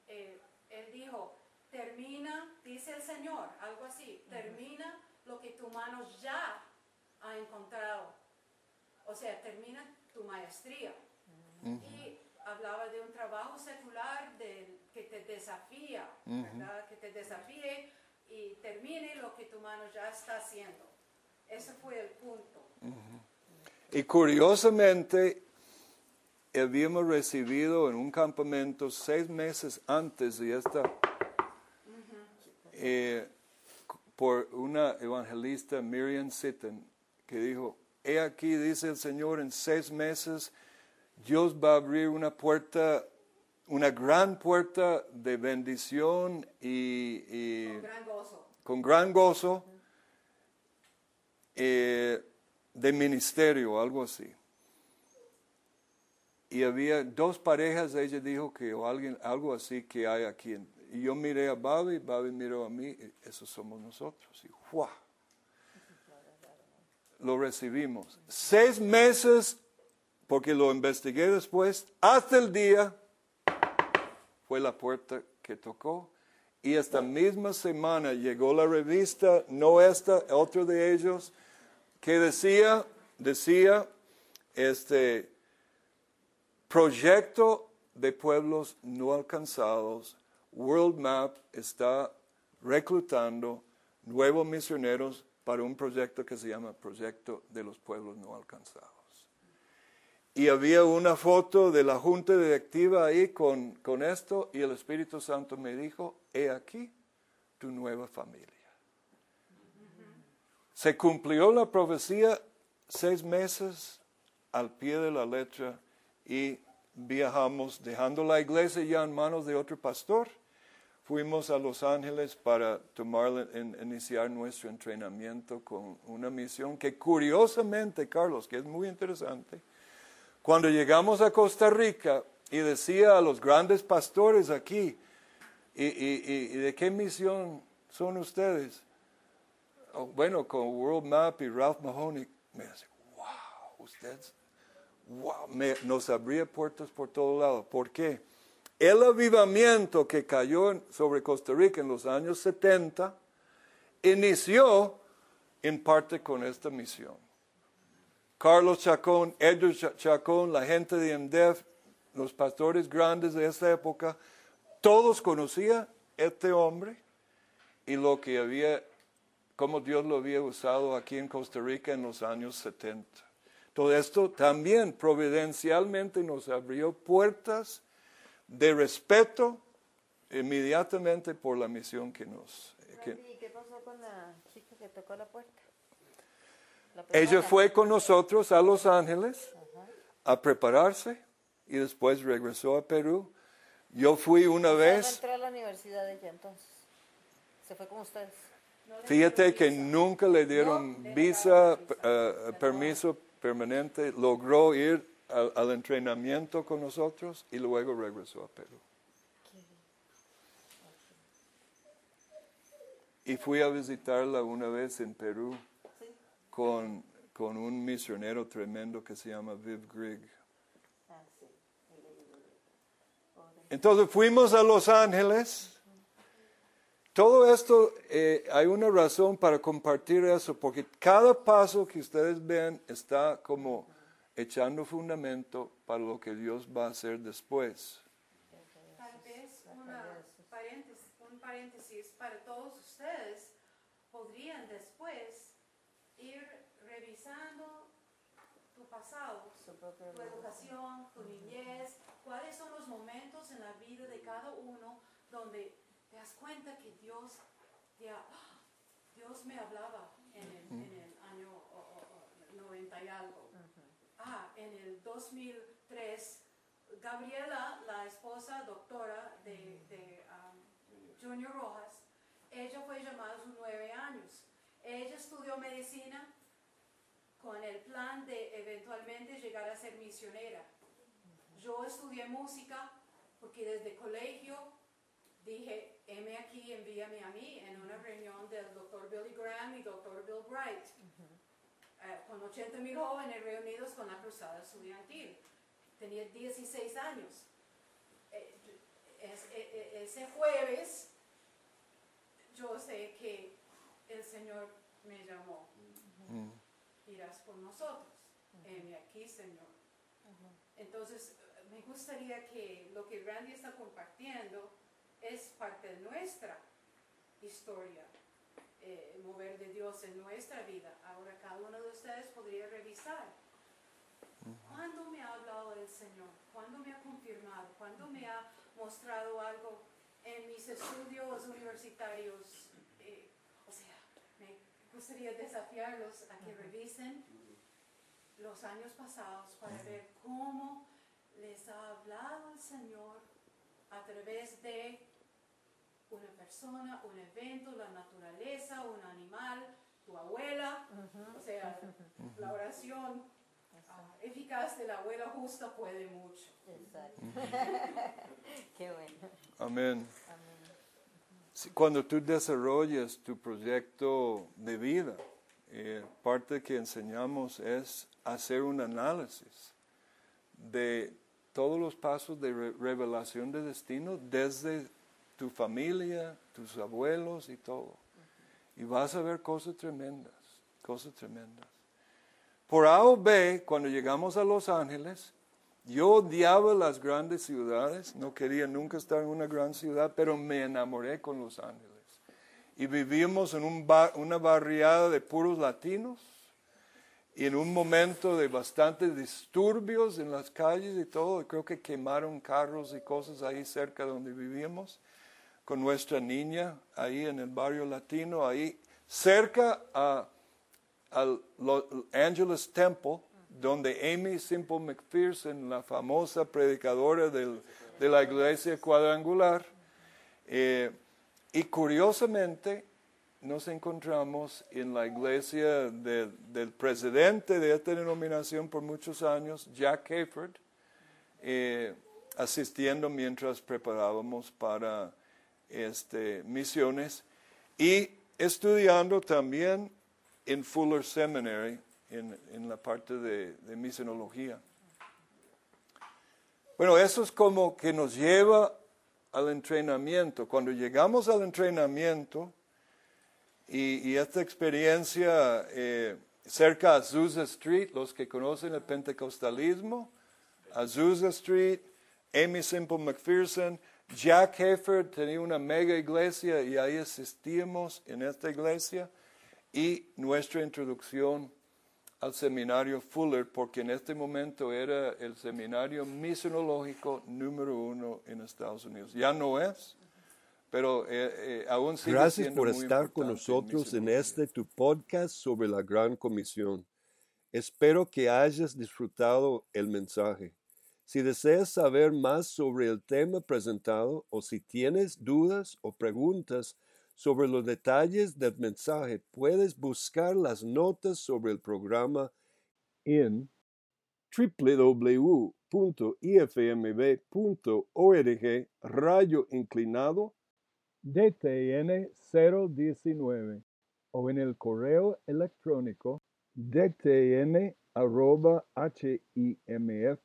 [0.09, 1.39] Eh, él dijo,
[1.71, 6.63] termina, dice el Señor, algo así, termina lo que tu mano ya
[7.21, 8.15] ha encontrado.
[9.07, 10.95] O sea, termina tu maestría.
[11.65, 16.87] Y hablaba de un trabajo secular del- que te desafía, ¿verdad?
[16.89, 17.93] Que te desafíe
[18.29, 20.85] y termine lo que tu mano ya está haciendo.
[21.49, 22.69] Ese fue el punto.
[23.93, 25.43] Y curiosamente,
[26.55, 30.83] habíamos recibido en un campamento seis meses antes de esta,
[32.85, 33.29] eh,
[34.17, 36.85] por una evangelista, Miriam Sitten,
[37.27, 40.53] que dijo, he aquí, dice el Señor, en seis meses
[41.25, 43.05] Dios va a abrir una puerta,
[43.69, 48.47] una gran puerta de bendición y- y Con gran gozo.
[48.65, 49.65] con gran gozo
[51.55, 52.21] eh,
[52.75, 54.35] de ministerio, algo así.
[56.51, 60.59] Y había dos parejas, ella dijo que, o alguien, algo así que hay aquí.
[60.93, 64.45] Y yo miré a Babi, Babi miró a mí, esos somos nosotros.
[64.45, 64.91] Y ¡guau!
[67.19, 68.21] Lo recibimos.
[68.29, 69.59] Seis meses,
[70.27, 72.95] porque lo investigué después, hasta el día
[74.47, 76.11] fue la puerta que tocó.
[76.61, 81.33] Y esta misma semana llegó la revista, no esta, otro de ellos,
[82.01, 82.85] que decía,
[83.19, 83.89] decía,
[84.55, 85.31] este,
[86.69, 90.19] proyecto de pueblos no alcanzados,
[90.53, 92.13] World Map está
[92.61, 93.63] reclutando
[94.05, 98.91] nuevos misioneros para un proyecto que se llama Proyecto de los Pueblos No Alcanzados.
[100.35, 105.21] Y había una foto de la junta directiva ahí con, con esto y el Espíritu
[105.21, 106.91] Santo me dijo, he aquí
[107.59, 108.49] tu nueva familia.
[110.73, 112.41] Se cumplió la profecía
[112.89, 114.01] seis meses
[114.53, 115.79] al pie de la letra
[116.25, 116.59] y
[116.95, 120.29] viajamos dejando la iglesia ya en manos de otro pastor.
[121.05, 128.09] Fuimos a Los Ángeles para tomar, en- iniciar nuestro entrenamiento con una misión que curiosamente,
[128.09, 129.61] Carlos, que es muy interesante,
[130.43, 134.97] cuando llegamos a Costa Rica y decía a los grandes pastores aquí,
[135.75, 138.81] ¿y, y- y- y de qué misión son ustedes?
[139.95, 142.87] Oh, bueno, con World Map y Ralph Mahoney, me dice,
[143.17, 143.25] wow,
[143.79, 144.33] ustedes,
[145.09, 147.65] wow, me- nos abría puertas por todo lado.
[147.65, 148.21] ¿Por qué?
[148.83, 153.15] El avivamiento que cayó sobre Costa Rica en los años 70
[154.03, 154.99] inició
[155.63, 157.15] en parte con esta misión.
[158.39, 161.63] Carlos Chacón, Edward Cha- Chacón, la gente de IMDEF,
[162.15, 164.17] los pastores grandes de esa época,
[164.81, 166.97] todos conocían este hombre
[167.87, 168.83] y lo que había,
[169.55, 173.07] cómo Dios lo había usado aquí en Costa Rica en los años 70.
[173.75, 177.82] Todo esto también providencialmente nos abrió puertas
[178.53, 179.59] de respeto
[180.31, 182.75] inmediatamente por la misión que nos...
[183.05, 185.51] que- ¿y qué pasó con la chica que tocó la puerta?
[186.95, 189.55] La ella fue con nosotros a Los Ángeles
[190.25, 191.19] a prepararse
[191.67, 193.33] y después regresó a Perú.
[193.91, 196.67] Yo fui una Ya no vez, entró a la universidad ella entonces.
[197.67, 198.33] Se fue con ustedes.
[199.05, 206.81] fíjate que nunca le dieron visa, eh, permiso permanente, logró ir al, al entrenamiento con
[206.81, 208.79] nosotros y luego regresó a Perú.
[213.25, 215.57] Y fui a visitarla una vez en Perú
[216.51, 220.21] con, con un misionero tremendo que se llama Viv Grigg.
[223.71, 225.81] Entonces fuimos a Los Ángeles.
[227.13, 232.83] Todo esto, eh, hay una razón para compartir eso, porque cada paso que ustedes ven
[232.89, 233.87] está como
[234.37, 238.03] echando fundamento para lo que Dios va a hacer después.
[238.97, 243.53] Tal vez una paréntesis, un paréntesis para todos ustedes
[244.11, 245.55] podrían después
[246.19, 246.47] ir
[246.83, 247.89] revisando
[248.75, 249.53] tu pasado,
[250.15, 255.77] tu educación, tu niñez, cuáles son los momentos en la vida de cada uno donde
[256.11, 257.39] te das cuenta que Dios,
[257.99, 258.61] te ha- ¡ah!
[259.15, 263.42] Dios me hablaba en el, en el año o- o- o 90 y algo.
[264.25, 266.45] Ah, en el 2003,
[267.01, 270.63] Gabriela, la esposa doctora de, de, um,
[271.21, 272.01] Junior Rojas,
[272.51, 274.45] ella fue llamada a sus nueve años.
[274.85, 276.33] Ella estudió medicina
[277.39, 280.65] con el plan de eventualmente llegar a ser misionera.
[281.59, 282.93] Yo estudié música
[283.41, 284.57] porque desde colegio
[285.45, 290.25] dije, heme aquí, envíame a mí en una reunión del doctor Billy Graham y doctor
[290.25, 290.87] Bill Bright,
[292.27, 295.37] con 80 mil jóvenes reunidos con la cruzada estudiantil.
[295.99, 297.47] Tenía 16 años.
[298.31, 298.59] Eh,
[299.21, 301.11] es- e- e- ese jueves
[302.55, 303.57] yo sé que
[304.09, 304.69] el Señor
[305.05, 305.69] me llamó.
[307.07, 308.07] Irás por nosotros.
[308.65, 309.67] Heme aquí, Señor.
[310.77, 314.71] Entonces, eh, me gustaría que lo que Randy está compartiendo
[315.21, 316.59] es parte de nuestra
[317.41, 318.05] historia,
[318.83, 320.99] eh, mover de Dios en nuestra vida.
[321.05, 323.27] Ahora cada uno de ustedes podría revisar.
[324.69, 326.29] ¿Cuándo me ha hablado el Señor?
[326.53, 327.69] ¿Cuándo me ha confirmado?
[327.79, 329.83] ¿Cuándo me ha mostrado algo
[330.25, 332.71] en mis estudios universitarios?
[332.99, 333.31] Eh,
[333.69, 333.99] o sea,
[334.41, 334.59] me
[334.93, 337.25] gustaría desafiarlos a que revisen
[338.39, 340.89] los años pasados para ver cómo
[341.39, 343.21] les ha hablado el Señor
[343.91, 345.12] a través de
[346.13, 349.67] una persona, un evento, la naturaleza, un animal,
[350.05, 350.89] tu abuela,
[351.37, 351.79] o sea,
[352.39, 353.23] la oración
[353.89, 356.45] ah, eficaz de la abuela justa puede mucho.
[356.67, 357.23] Exacto.
[358.79, 359.15] Qué bueno.
[359.59, 360.07] Amén.
[361.53, 365.17] Sí, Cuando tú desarrollas tu proyecto de vida,
[365.71, 369.73] eh, parte que enseñamos es hacer un análisis
[370.55, 371.15] de
[371.53, 374.89] todos los pasos de re- revelación de destino desde
[375.43, 377.97] tu familia, tus abuelos y todo.
[378.77, 380.33] Y vas a ver cosas tremendas,
[380.81, 381.67] cosas tremendas.
[382.69, 385.33] Por A o B, cuando llegamos a Los Ángeles,
[385.85, 390.63] yo odiaba las grandes ciudades, no quería nunca estar en una gran ciudad, pero me
[390.63, 391.91] enamoré con Los Ángeles.
[392.77, 396.21] Y vivimos en un ba- una barriada de puros latinos,
[397.35, 402.39] y en un momento de bastantes disturbios en las calles y todo, creo que quemaron
[402.39, 405.01] carros y cosas ahí cerca donde vivíamos,
[405.77, 410.29] nuestra niña ahí en el barrio latino, ahí cerca a
[411.11, 411.43] al
[412.13, 413.21] Angeles Temple,
[413.51, 417.61] donde Amy Simple McPherson, la famosa predicadora del-
[418.01, 419.63] de la iglesia cuadrangular,
[420.47, 420.91] eh,
[421.53, 422.87] y curiosamente
[423.43, 430.11] nos encontramos en la iglesia de- del presidente de esta denominación por muchos años, Jack
[430.11, 430.53] Hayford,
[431.43, 431.95] eh,
[432.39, 435.13] asistiendo mientras preparábamos para
[435.73, 437.25] este, misiones
[437.79, 439.91] y estudiando también
[440.47, 441.79] en Fuller Seminary,
[442.11, 444.61] en, en la parte de, de misionología.
[446.77, 448.77] Bueno, eso es como que nos lleva
[449.33, 450.47] al entrenamiento.
[450.47, 452.53] Cuando llegamos al entrenamiento
[453.69, 460.13] y, y esta experiencia eh, cerca a Azusa Street, los que conocen el pentecostalismo,
[460.75, 461.81] Azusa Street,
[462.35, 463.79] Amy Simple McPherson,
[464.15, 469.11] Jack Heffer tenía una mega iglesia y ahí asistíamos en esta iglesia
[469.73, 471.51] y nuestra introducción
[472.21, 478.85] al seminario Fuller, porque en este momento era el seminario misionológico número uno en Estados
[478.85, 479.13] Unidos.
[479.13, 479.97] Ya no es,
[480.71, 484.67] pero eh, eh, aún sigue Gracias siendo por muy estar con nosotros en este tu
[484.67, 486.87] podcast sobre la Gran Comisión.
[487.51, 490.53] Espero que hayas disfrutado el mensaje.
[491.05, 496.77] Si deseas saber más sobre el tema presentado o si tienes dudas o preguntas
[497.15, 502.33] sobre los detalles del mensaje, puedes buscar las notas sobre el programa
[503.05, 503.51] en
[504.37, 505.53] www.ifmb.org
[508.83, 510.35] rayo inclinado
[511.03, 513.63] DTN 019
[514.13, 516.23] o en el correo electrónico
[516.55, 520.23] dtn arroba himf.org.